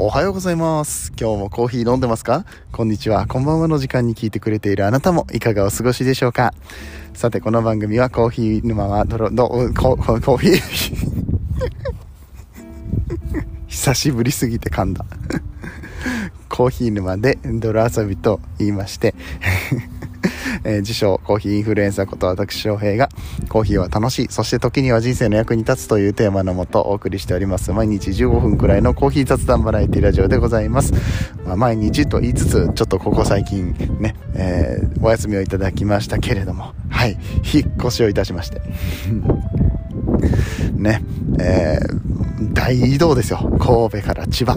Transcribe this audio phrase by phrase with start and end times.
[0.00, 1.12] おはようございます。
[1.18, 2.44] 今日もコーヒー飲んでますか？
[2.70, 3.26] こんにちは。
[3.26, 6.54] こんばんはの時間に聞いてくれているあなたもいかがお過ごしでしょうか？
[7.14, 10.60] さて、この番組はコーヒー沼はどろ、ど、コココーヒー
[13.66, 15.04] 久しぶりすぎて噛んだ。
[16.48, 19.16] コーヒー沼で泥遊びと言いまして、
[20.68, 23.08] えー自称コーヒーインフルエンサーこと私翔平が
[23.48, 27.72] コーヒーは楽しいそして時には人生の役に立つというテーマのもとお送りしております。
[27.72, 30.92] 毎日15分くらいのコーヒー雑談バラエティラジオでございます、
[31.44, 36.74] まあ、毎日と言いつつちょっとここ最近ね、えーお休みをいただきましたけれども。
[36.90, 37.16] はい。
[37.52, 38.60] 引っ越しをいたしまして。
[40.76, 41.02] ね。
[41.40, 41.98] えー
[42.52, 43.38] 大移動ですよ。
[43.58, 44.56] 神戸から千葉。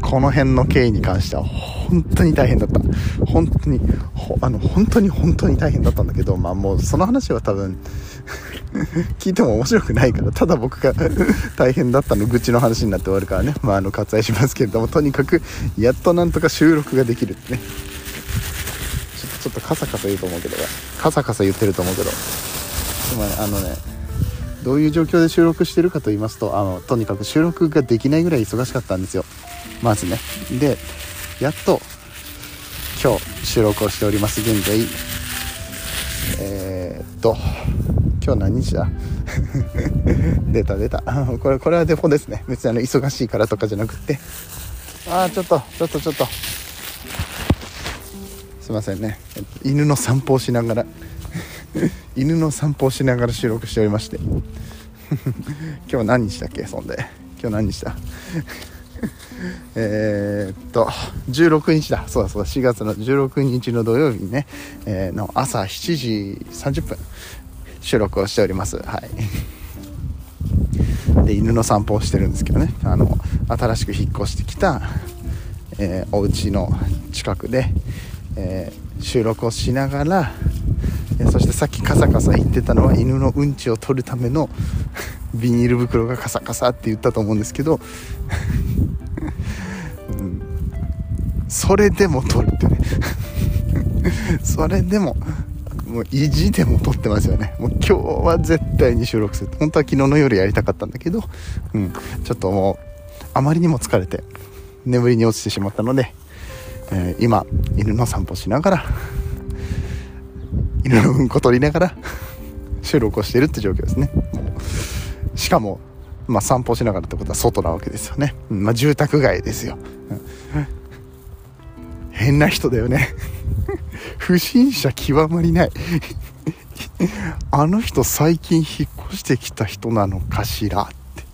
[0.00, 2.80] この辺の経緯に関しては本当に大変だった。
[3.26, 3.80] 本当に
[4.40, 7.78] あの本当に本当に大変だったんだけどまあもうその話は多分
[9.18, 10.92] 聞いても面白くないからただ僕が
[11.56, 13.54] 大変だったの愚痴の話になって終わるからね。
[13.62, 15.42] まああの割愛しますけれどもとにかく
[15.78, 17.60] やっとなんとか収録ができるってね。
[19.20, 20.56] ちょっとちょっとカサカサ言うと思うけど
[20.98, 22.10] カサカサ言ってると思うけど。
[23.18, 23.74] まああのね
[24.62, 29.24] どういう状況で収録してるかと言いますとあのとにかく収録ができないぐらい忙しかったんですよ。
[29.82, 30.18] まずね。
[30.58, 30.76] で
[31.40, 31.80] やっと
[33.02, 34.40] 今日収録をしております。
[34.40, 34.78] 現在。
[36.40, 37.36] えー、っと
[38.22, 38.88] 今日何日だ？
[40.52, 41.02] 出 た出た。
[41.40, 42.44] これこれはデフォですね。
[42.48, 44.18] 別にあの忙しいからとかじゃなくて。
[45.08, 46.26] ああちょっとちょっとちょっと。
[48.60, 49.18] すいませんね。
[49.36, 50.86] えっと犬の散歩をしながら。
[52.16, 54.18] 犬の散歩をしながら収録しておりまして。
[55.90, 57.06] 今日何日だっけそんで。
[57.40, 57.96] 今日何日だ？
[59.74, 60.88] えっと
[61.30, 62.04] 16日だ。
[62.06, 62.48] そうだそうだ。
[62.48, 64.46] 4月の16日の土曜日にね、
[64.86, 66.98] えーの朝7時30分。
[67.80, 68.76] 収録をしております。
[68.76, 69.02] は
[71.24, 71.26] い。
[71.26, 72.74] で犬の散歩をしてるんですけどね。
[72.84, 74.82] あの新しく引っ越してきた、
[75.78, 76.70] えーお家の
[77.12, 77.72] 近くで、
[78.36, 80.32] えー収録をしながら
[81.32, 84.50] そしてさっきカサカサ言ってたのは犬のうんちを取るための
[85.34, 87.80] ビニール袋がカサカサって言ったと思うんですけど、
[91.50, 92.78] それでも取るってね。
[94.42, 95.16] それでも
[95.86, 97.54] もう意地でも撮ってますよね。
[97.58, 97.94] もう今日
[98.24, 99.50] は絶対に収録する。
[99.58, 101.24] 本当は昨日の夜やりたかったんだけど、
[101.74, 104.22] うん、ちょっともうあまりにも疲れて
[104.86, 106.14] 眠りに落ちてしまったので、
[106.92, 107.44] えー今
[107.76, 108.84] 犬の散歩しながら
[110.84, 111.94] 犬のうんこ取りながら
[112.82, 114.10] 収録をしているって状況ですね。
[115.34, 115.80] しかも、
[116.28, 119.78] まあ、散歩しながらってことは外なわけですよね、まあ、住宅街ですよ、
[120.10, 120.79] うん。
[122.20, 123.08] 変な人だよね。
[124.18, 125.70] 不審者極まりない。
[127.50, 131.24] あの人最近引っ越してきた人なのかしらって。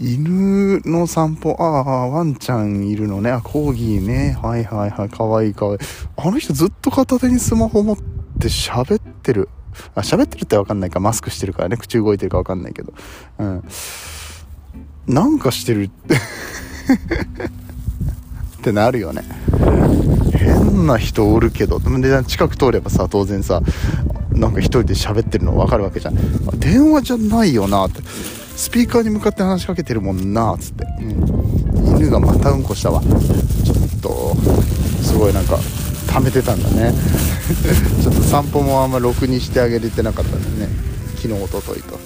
[0.00, 1.54] 犬の散歩。
[1.58, 3.30] ああワンちゃんいるのね。
[3.30, 4.38] あコーギーね。
[4.42, 5.08] はいはいはい。
[5.10, 5.78] かわいいかわいい。
[6.16, 9.50] あの人ずっと片手にスマホ持って喋ってる。
[9.94, 10.98] あ喋ってるってわかんないか。
[10.98, 11.76] マスクしてるからね。
[11.76, 12.94] 口動いてるかわかんないけど。
[13.38, 13.64] うん。
[15.06, 16.16] なんかしてるって。
[18.64, 19.22] ってなるよね。
[20.32, 21.78] 変な人おるけど。
[21.78, 23.60] で近く通ればさ当然さ
[24.30, 26.14] なんか一人で喋ってるの分かるわけじゃん。
[26.58, 28.00] 電話じゃないよなって。
[28.56, 33.02] スピーカーに向かって話しかけてるもんなっつって、うん、犬がまたうんこしたわ。
[33.02, 33.10] ちょ
[33.74, 34.34] っと
[35.02, 35.58] すごいなんか
[36.10, 36.94] 溜めてたんだね。
[38.02, 40.72] ちょっと散歩もあんまろくにしてあげれてなかったんだね。
[41.16, 41.98] 昨日一昨日と。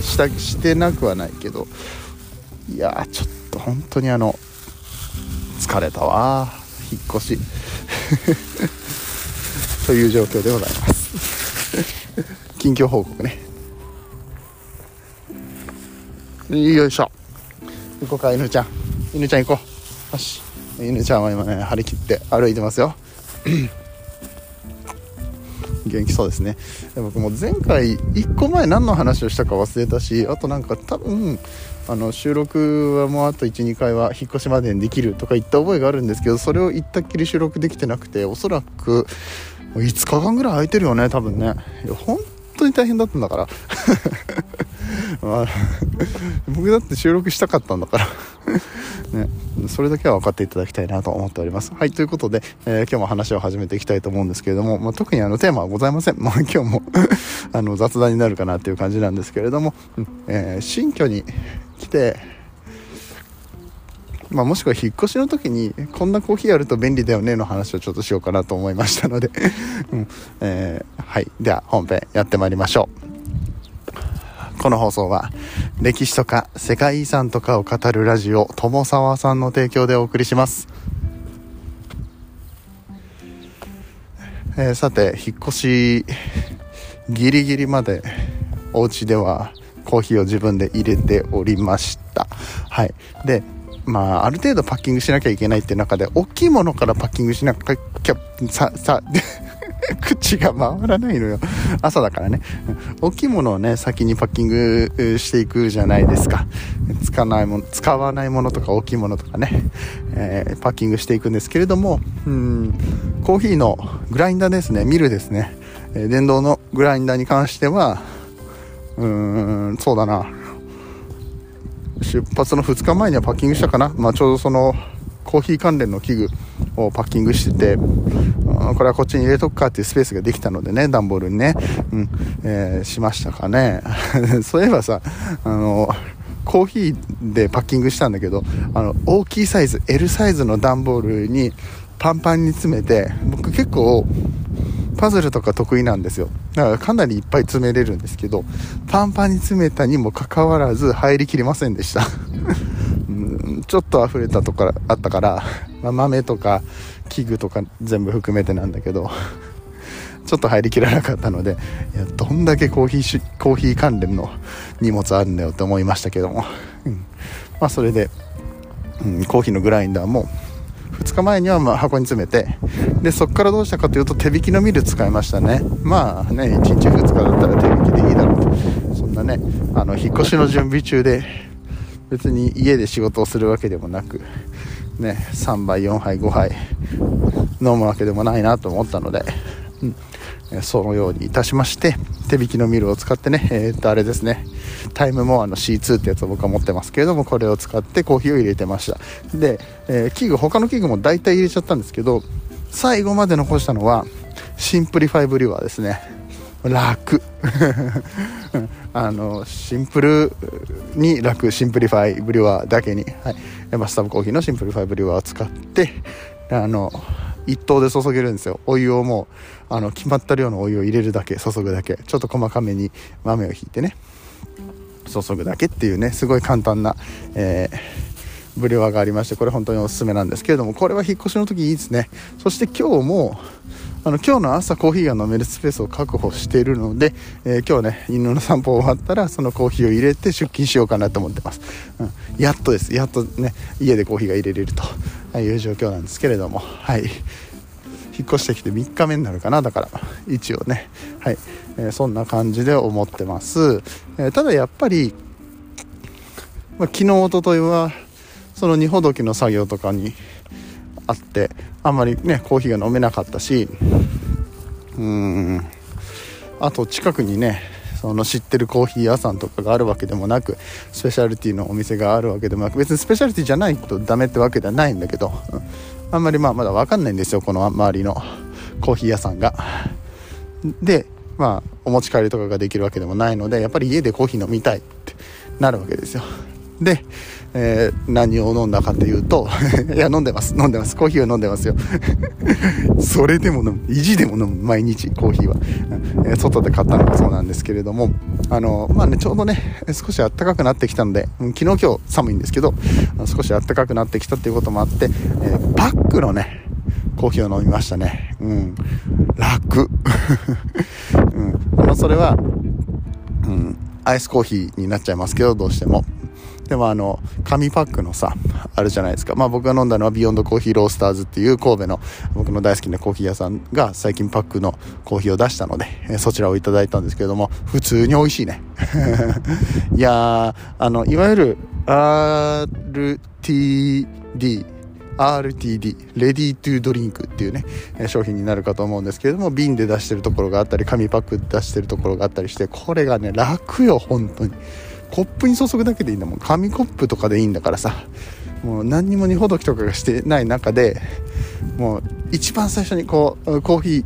[0.00, 1.66] したしてなくはないけど。
[2.74, 4.38] いやちょっと本当にあの
[5.68, 6.48] 疲れたわ。
[6.90, 7.38] 引っ越し。
[9.86, 11.10] という状況でございます。
[12.58, 13.38] 近況報告ね。
[16.48, 17.12] よいしょ。
[18.00, 18.66] 行こうか犬ちゃん。
[19.12, 19.60] 犬ちゃん行こ
[20.10, 20.16] う。
[20.16, 20.40] よし。
[20.80, 22.94] 犬ちゃんは今ね張り切って歩いてますよ。
[25.88, 26.56] 元気そうですね。
[26.94, 31.38] で僕も前回1個前何の話をしたか忘れたしあとなんか多分
[31.88, 39.06] あの収録はもうあと12回は引っ越しまでにできるとか言った覚えがあるんですけどそれを言ったっきり収録できてなくておそらく
[39.74, 41.54] 5日間ぐらい空いてるよね多分ね。
[41.84, 42.18] いや本
[42.56, 43.48] 当に大変だったんだから。
[45.22, 45.46] まあ
[46.48, 48.06] 僕だって収録したかったんだから。
[49.12, 49.28] ね、
[49.68, 51.72] それだけは分かっていただきたいなと思っております。
[51.78, 56.16] はい、ということで、えー今日も話を始めていきたいと思うんですけれども、まあ、特にあのテーマはございません。
[56.18, 56.82] まあ、今日も
[57.52, 59.74] あの雑談になるかなっていう感じなんですけれども、
[60.26, 61.24] えー新居に
[61.78, 62.16] 来て、
[64.30, 69.30] まあ、もしくは引っ越しの時にこんなコーヒーあると便利だよねの話をちょっとしようかなと思いましたので、
[69.92, 70.08] うん
[70.40, 72.88] えーはいでは本編やってまいりましょ
[74.58, 75.30] うこの放送は
[75.80, 80.66] 歴史とか世界遺産とかを語るラジオ友沢さんの提供でお送りします、
[84.56, 86.04] えー、さて引っ越し
[87.08, 88.02] ギリギリまで
[88.72, 89.52] お家では
[89.84, 92.26] コーヒーを自分で入れておりました。
[92.68, 92.94] はい。
[93.24, 93.42] で
[93.86, 98.16] まあある程度パッキングしなきゃいけないっていう中で大きいものからパッキングしなきゃ
[98.50, 99.02] ささ
[100.00, 101.38] 口が回らないのよ。
[101.82, 102.40] 朝だからね。
[103.00, 106.46] 大きいものをね、先にパッキングしていくじゃないですか。
[107.04, 109.64] 使わないもの、使わないものとか大きいものとかね、
[110.14, 112.74] えー、パッキングしていくんですけれども、うん、
[113.24, 113.78] コーヒーの
[114.10, 115.56] グラインダーですね、ミルですね。
[115.94, 118.00] えー、電動のグラインダーに関しては、
[118.96, 120.26] うーん、そうだな。
[122.02, 123.92] 出発の2日前にはパッキングしたかな。
[123.96, 124.74] まあ、ちょうどその、
[125.24, 126.28] コーヒー関連の器具
[126.76, 127.76] をパッキングしてて、
[128.74, 131.54] これはこっちに入れとくかっていうスペースができたのでね、段ボールにね、
[131.92, 132.08] うん、
[132.44, 133.82] えー、しましたかね。
[134.42, 135.00] そういえばさ、
[135.44, 135.88] あの、
[136.44, 138.42] コーヒーでパッキングしたんだけど、
[138.74, 141.52] あの、大きいサイズ、L サイズの段ボールに
[141.98, 144.06] パンパンに詰めて、僕結構、
[144.96, 146.28] パズルとか得意なんですよ。
[146.54, 148.44] だからかなりいっぱい詰めれるんですけど、
[148.88, 152.02] パンパンに詰めたにもかかわらず入りきりませんでした。
[153.68, 155.42] ちょっと溢れたとこあったから、
[155.82, 156.62] まあ、豆とか
[157.08, 159.10] 器具とか全部含めてなんだけど
[160.26, 161.56] ちょっと入りきらなかったので
[161.94, 164.30] いやどんだけコーヒーコーヒー関連の
[164.80, 166.44] 荷物あるんだよって思いましたけども、
[166.84, 167.04] うん、
[167.60, 168.10] まあそれで、
[169.04, 170.28] うん、コーヒーのグラインダーも
[171.00, 172.58] 2日前にはま箱に詰めて
[173.02, 175.62] でそこからどうしたかというと手引きのミル使いましたね。
[175.82, 178.94] まあね1日2日だったら手引きでいいだろうと。
[178.94, 179.38] そんなね
[179.74, 181.22] あの引っ越しの準備中で
[182.10, 184.20] 別に家で仕事をするわけでもなく、
[184.98, 186.50] ね、3杯、4杯、5杯
[187.60, 189.22] 飲むわけでもないなと思ったので、
[190.52, 191.96] うん、そのようにいたしまして、
[192.28, 194.44] 手挽きのミルを使ってね、えー、っと、あれですね、
[194.94, 198.98] タイムモアの C2 ってやつを僕は持ってますけれども、これを使ってコーヒーを入れてました。
[199.36, 202.22] で、えー、器具、他の器具も大体入れちゃったんですけど、
[202.70, 204.04] 最後まで残したのは、
[204.56, 206.00] シンプリファイブリュワーですね。
[206.64, 207.22] 楽
[208.98, 210.32] あのシンプル
[210.96, 215.92] に楽シンプリファイブリュワーだけに、はい、マスタブコーヒーのシンプリファイブリュワーを使って
[216.50, 216.90] あの
[217.46, 218.58] 一等で注げるんですよ。
[218.66, 219.28] お湯をも
[219.70, 221.94] うあの決まった量のお湯を入れるだけ注ぐだけ。
[221.94, 222.90] ちょっと細かめに
[223.22, 223.94] 豆をひいてね
[225.06, 226.96] 注ぐだけっていうねすごい簡単な、
[227.36, 232.10] えー、ブリュワーがありましてこれ本当におすすめなんですけれどもこれは引っ越しの時いいですね。
[232.38, 233.38] そして今日も
[234.04, 237.12] あの今日の朝コーヒーが飲めるスペースを確保しているので、
[237.44, 241.60] えー、今日ね犬の散歩終わったらそのコーヒーを入れて出勤しようかなと思ってます、
[241.98, 242.94] うん、やっとです。
[242.94, 244.72] やっとね家でコーヒーが入れれる
[245.32, 247.02] という状況なんですけれどもはい。
[248.18, 249.62] 引っ越してきて3日目になるかな。
[249.62, 249.88] だから
[250.26, 250.88] 一応ね
[251.20, 251.38] はい、
[251.76, 253.82] えー、そんな感じで思ってます、
[254.16, 255.12] えー、ただやっぱり、
[256.78, 257.90] まあ、昨日おとといは
[258.54, 260.14] その荷ほどきの作業とかに
[261.08, 261.50] あって
[261.82, 263.68] あんまりねコーヒーが飲めなかったし
[264.96, 265.66] うん。
[266.60, 267.60] あと近くにね
[268.00, 270.56] その知ってるコーヒー屋さんとかがあるわけでもなく
[270.92, 275.32] スペシャルティのお店があるわけでもなく別にスペシャルティじゃないとダメってわけではないんだけど、
[276.12, 278.14] あんまりまあまだ分かんないんですよこの周りの
[278.80, 279.54] コーヒー屋さんが。
[280.82, 281.06] で
[281.38, 285.14] まあお持ち帰りとかができるわけでもないのでやっぱり家でコーヒー飲みたいって
[285.58, 286.22] なるわけですよ。
[286.80, 287.04] で
[287.54, 289.48] えー、何を飲んだかというと
[289.94, 290.54] いや飲んでます。
[290.56, 290.96] 飲んでます。
[290.96, 291.74] コーヒーは飲んでますよ。
[293.00, 293.78] それでも飲む。
[293.88, 294.62] 意地でも飲む。
[294.62, 295.56] 毎日コーヒーは、
[296.26, 298.10] え、外で買ったのがそうなんですけれども
[298.50, 302.74] あのまあねちょうどね少し暖かくなってきたので昨日今日寒いんですけど
[303.24, 306.66] 少し暖かくなってきたっていうこともあって、えー、パックのね
[307.16, 308.36] コーヒーを飲みましたね。
[308.40, 308.74] うん。
[309.36, 309.90] 楽。
[311.34, 311.60] うん。
[311.76, 312.36] まあそれは
[313.44, 316.04] うんアイスコーヒーになっちゃいますけどどうしても。
[316.68, 318.34] でもあの、紙パックのさ、
[318.76, 319.34] あるじゃないですか。
[319.34, 321.98] まあ僕が飲んだのはビヨンドコーヒーロースターズっていう神戸の
[322.34, 328.60] 僕の大好きなコーヒー屋さんが最近パックのコーヒーを出したので、えそちらをいただいたんですけれども、普通に美味しいね。
[329.96, 331.56] いや、あの、いわゆる
[331.86, 333.16] RTD、
[335.16, 337.64] RTD、 Ready to Drink っていうね、
[338.08, 344.52] 商品になるかと思うんですけれども、瓶で出してるところがあったり、紙パックで出してるところがあったりして、これがね、楽よ、本当に。
[345.10, 346.38] コップに注ぐだけでいいんだもん。
[346.38, 347.94] 紙コップとかでいいんだからさ。
[348.62, 351.00] もう何にも荷ほどきとかがしてない中で
[351.76, 354.04] もう一番最初にこうコーヒ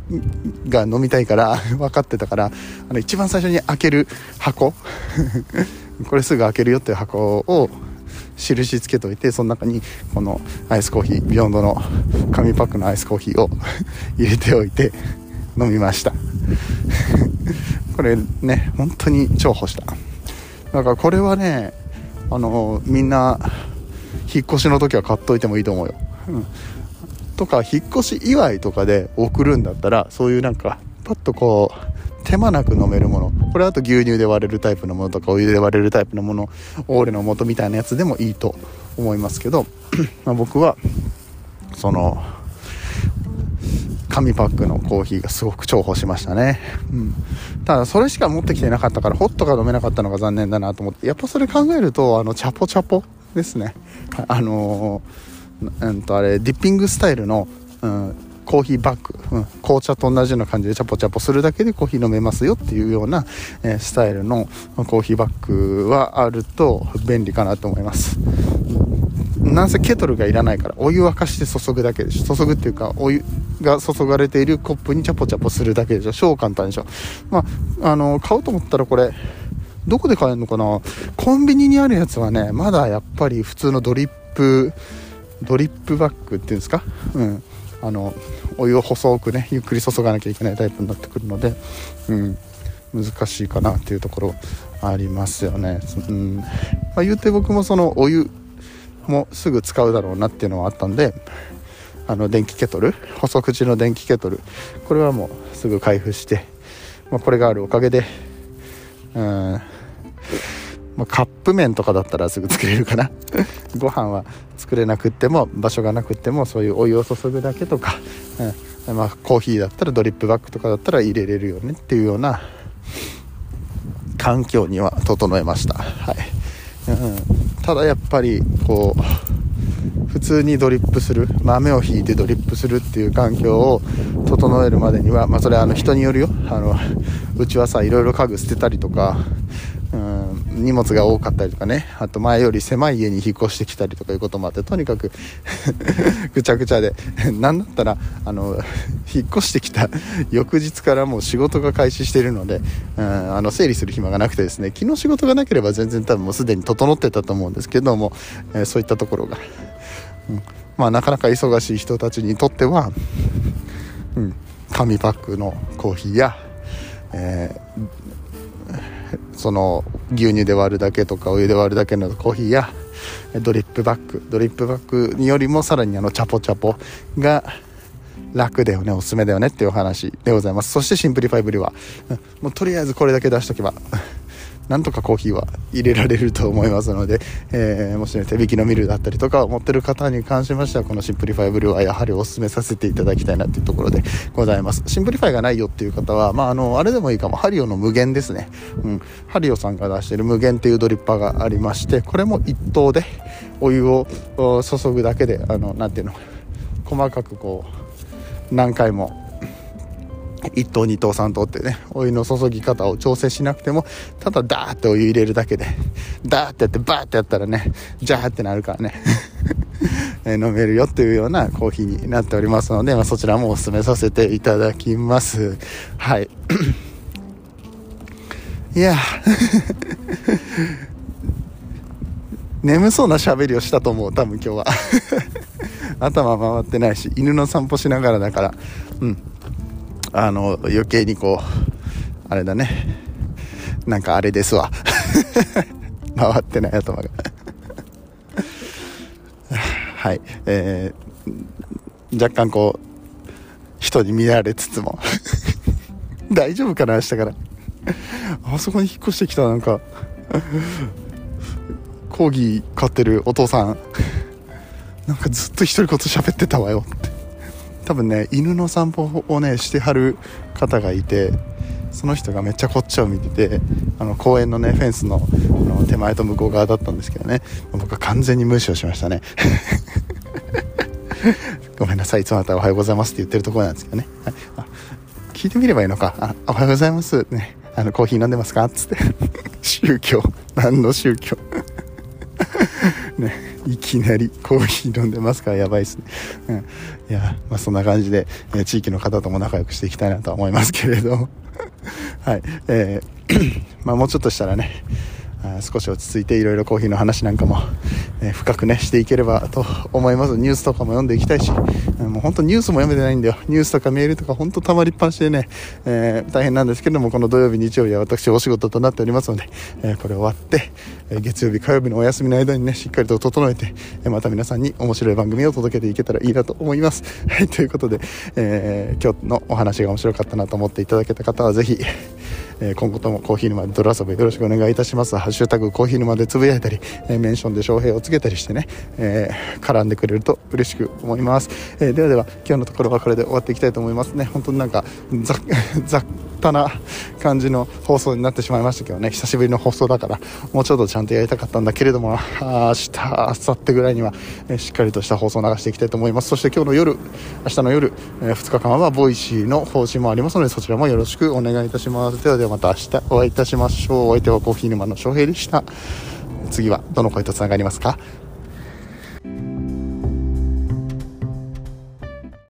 [0.65, 2.51] ーが飲みたいから分かってたから
[2.89, 4.07] あの一番最初に開ける
[4.39, 4.73] 箱。
[6.09, 7.69] これすぐ開けるよっていう箱を
[8.35, 9.81] 印つけといてその中に
[10.13, 11.81] このアイスコーヒービヨンドの
[12.31, 13.49] 紙パックのアイスコーヒーを
[14.17, 14.91] 入れておいて
[15.57, 16.13] 飲みました。
[17.95, 19.83] これね本当に重宝した。
[20.73, 21.71] だからこれはね
[22.29, 23.39] あのみんな
[24.33, 25.95] 引っ越しの時は買っといてもいいと思うよ、
[26.27, 26.45] うん、
[27.37, 33.31] とか引っ越し祝いとかで送るんだったらそういうなんかパッとこう手間なく飲めるもの。
[33.51, 36.49] これあと牛乳で割れるタイプのものとかお湯で割れるタイプのもの
[36.87, 38.55] オーレの素みたいなやつでもいいと
[38.97, 39.67] 思いますけど
[40.25, 40.77] まあ僕は
[41.75, 42.23] その
[44.13, 46.59] 紙パックのコーヒーがすごく重宝しましたね。
[46.91, 47.15] うん。
[47.65, 53.03] ただ、それしか持ってきてなかったから、ホットが飲めなかったのが残念だなと思って、やっぱそれ考えると、あの、チャポチャポ
[53.33, 53.73] ですね。
[54.27, 57.47] あのー、うんと、あれ、ディッピングスタイルの、
[57.81, 58.15] うん、
[58.45, 63.25] コーヒーバッグ、うん、紅茶と同じような感じでチャポチャポするだけでコーヒー飲めますよっていうような、
[63.63, 68.19] えー、スタイルのコーヒーバッグはあると便利かなと思います。
[69.43, 72.35] なんせケトルがいらないからお湯沸かして注ぐだけでしょ。
[72.35, 73.23] 注ぐっていうかお湯
[73.61, 76.13] が注がれているコップにチャポチャポするだけでしょ。
[76.13, 76.85] 超簡単でしょ。
[77.29, 77.45] ま
[77.81, 79.11] ああの買おうと思ったらこれ
[79.87, 80.81] どこで買えるのかな。
[81.17, 84.73] コンビニにあるやつはねまだやっぱり普通のドリップ
[85.43, 86.83] ドリップバッグっていうんですか？
[87.13, 87.43] うん。
[87.81, 88.13] あの
[88.57, 91.53] お湯を細くねゆっくり注がなきゃいけないタイプになってくるので、
[92.07, 92.37] うん、
[92.93, 94.35] 難しいかなっていうところ
[94.81, 96.37] ありますよね、うん。
[96.37, 96.43] ま
[96.97, 98.29] あ、言うて僕もそのお湯
[99.07, 101.13] もすぐ使うだろうなっていうのはあったんで
[102.07, 104.39] あの電気ケトル細口の電気ケトル
[104.87, 106.45] これはもうすぐ開封して、
[107.11, 108.03] まあ、これがあるおかげで
[109.15, 109.61] うん
[110.95, 113.09] まあ、カップ麺とかだったらすぐ作れるかな。
[113.77, 114.25] ご飯は
[114.57, 117.95] 作れなくっても場所がなくってもそういうお湯を注ぐだけとか、
[118.87, 122.41] うんまあ、コーヒーだったらドリップバッグとかだったら入れれるよねっていうような
[124.17, 126.42] 環境には整えました、はい。
[126.87, 129.23] うん、ただやっぱりこう
[130.07, 133.81] 普通にドリップする豆をひいてドリップするっていう環境を
[134.27, 136.29] 整えるまでには、まあ、それはあの人によるよ。
[136.49, 136.75] あの
[137.37, 139.17] うちはさいろいろ家具捨てたりとか
[140.53, 141.85] 荷物が多かったりとかね。
[141.99, 145.11] あと前より狭い家に引っ越してきたりとかいうこともあってとにかく
[146.33, 146.93] ぐちゃぐちゃで。
[147.39, 148.57] 何だったらあの
[149.13, 149.89] 引っ越してきた
[150.31, 152.61] 翌日からもう仕事が開始しているので、
[152.97, 154.71] うん、あの整理する暇がなくてですね。
[154.75, 158.13] 昨日仕事がなければ全然多分もうすでに整ってたと思うんですけども、
[158.53, 159.37] えー、そういったところが、
[160.29, 160.41] うん、
[160.77, 162.91] まあなかなか忙しい人たちにとっては、
[164.15, 164.33] うん、
[164.71, 166.35] 紙パックのコーヒーや、
[167.13, 168.03] えー
[169.35, 172.69] その牛乳で割るだけとかお湯で割るだけのコーヒーや
[173.41, 176.75] ドリップバッグドリップバッグによりもさらにあのチャポチャポ
[177.17, 177.43] が
[178.33, 180.71] 楽だよねおすすめだよねっていうお話でございます。
[180.71, 181.73] そしてシンプリファイブリュワーは
[182.41, 183.73] もうとりあえずこれだけ出しとけば。
[184.69, 187.19] なんとかコーヒーは入れられると思いますので、
[187.51, 194.03] えー、もしね、手挽きのミルだったりとかを持ってる方に関しましては、このシンプリファイブリュワーはやはりお勧めさせていただきたいなっていうところで
[194.33, 194.83] ございます。
[194.87, 198.49] シンプリファイがないよっていう方は、まあ、あの、あれでもいいかも、ハリオの無限ですね。
[198.83, 199.01] うん。
[199.27, 203.03] ハリオさんが出してる無限っていうドリッパーがありまして、これも一等で
[203.59, 206.13] お湯を注ぐだけで、あの、なていうの、
[206.85, 207.65] 細かくこ
[208.51, 209.22] う、何回も
[210.49, 213.85] 1等2等3等ってねお湯の注ぎ方を調整しなくても
[214.19, 215.65] ただダーってお湯入れるだけで
[216.25, 217.71] ダーってやってバーってやったらね
[218.01, 218.93] ジャーってなるからね。
[220.25, 225.57] 飲めるよっていうようなコーヒーになっておりますので、まあ、そちらもお勧めさせていただきます。
[225.97, 226.29] はい。
[228.75, 228.95] いや。
[232.63, 234.65] 眠そうな喋りをしたと思う多分今日は。
[235.99, 238.53] 頭回ってないし犬の散歩しながらだから。
[239.01, 239.17] うん。
[240.13, 241.73] あの余計にこう
[242.29, 242.69] あれだね。
[243.85, 244.71] なんかあれですわ。
[246.15, 247.09] 回ってない頭が。
[249.97, 250.21] はい。
[250.45, 252.87] えー、若干こう
[253.79, 254.99] 人に見られつつも。
[256.31, 257.33] 大丈夫かな明日から。
[258.45, 259.81] あそこに引っ越してきたなんか。
[262.09, 263.77] コーギー飼ってるお父さん。
[265.07, 266.85] なんかずっと独り言喋ってたわよ。
[267.85, 270.17] 多分ね犬の散歩をねしてはる
[270.53, 271.31] 方がいて
[271.91, 273.61] その人がめっちゃこっちを見てて
[273.99, 275.21] あの公園のねフェンスの
[275.83, 277.41] の手前と向こう側だったんですけどね。
[277.71, 279.21] 僕は完全に無視をしましたね。
[281.77, 282.21] ごめんなさい。
[282.21, 284.65] いつもまたおはようございますって言ってるところなんですけどね、はい、あ
[285.33, 286.15] 聞いてみればいいのか。
[286.19, 287.25] あおはようございます。
[287.29, 287.57] ね。
[287.75, 288.65] あのコーヒー飲んでますか？
[288.65, 288.97] っつって。
[289.61, 290.21] 宗教。
[290.55, 291.37] 何の宗教？
[293.65, 296.03] いきなりコーヒー飲んでますからやばいっすね。
[296.49, 296.57] うん。
[297.09, 301.29] いや、まあそんな感じで、え地域の方とも仲良くしていきたいなとは思いますけれど。
[302.25, 302.41] はい。
[302.67, 304.83] えー、まあもうちょっとしたらね、
[305.61, 307.57] 少し落ち着いていろいろコーヒーの話なんかも、
[308.21, 310.37] え深くねしていければと思います。
[310.37, 313.35] ニュースとかも読んでいきたいし、もう本当ニュースも読めてないんだよ。
[313.47, 315.49] ニュースとかメールとか本当たまりっぱなしでね、
[315.85, 319.49] えー、大変なんですけどもこの土曜日日曜日は私お仕事となっておりますので、
[319.83, 320.71] えこれ終わって、
[321.09, 323.73] え月曜日火曜日のお休みの間にねしっかりと整えて、
[324.05, 327.03] えまた皆さんに面白い番組を届けていけたらいいなと思います。
[327.27, 327.99] はいということで、
[328.35, 331.79] えー、今日のお話が面白かったなと思っていただけた方はぜひ
[332.59, 335.17] え今後ともコーヒー沼で泥遊びよろしくお願いいたします。
[335.17, 336.79] ハッシュタグコーヒー沼でつぶやいたり、
[337.09, 338.67] えメンションで翔平をつけたりしてね、
[338.97, 339.29] え、
[339.61, 341.49] 絡んでくれると嬉しく思います。
[341.79, 344.25] え、ではでは、今日のところはこれで終わっていきたいと思いますね。
[344.25, 344.83] 本当になんか、
[345.23, 345.35] ざ、
[345.87, 346.03] ざ
[346.51, 346.71] な
[347.21, 350.19] 感じの放送になってしまいましたけどね、久しぶりの放送だから、
[350.51, 354.13] もうちょっとちゃんとやりたかったんだけれども、明日、明後日ぐらいには、
[354.49, 356.29] えしっかりとした放送を流していきたいと思います。
[356.29, 356.97] そして今日の夜、
[357.45, 362.21] 明日の夜、え2日間は Voicy の配信もありますので、そちらもよろしくお願いいたします。
[362.23, 364.09] ではではまた明日お会いいたしましょう。
[364.09, 365.63] お相手はコーヒー沼の翔平でした。
[366.51, 367.97] 次はどの声とつながりますか？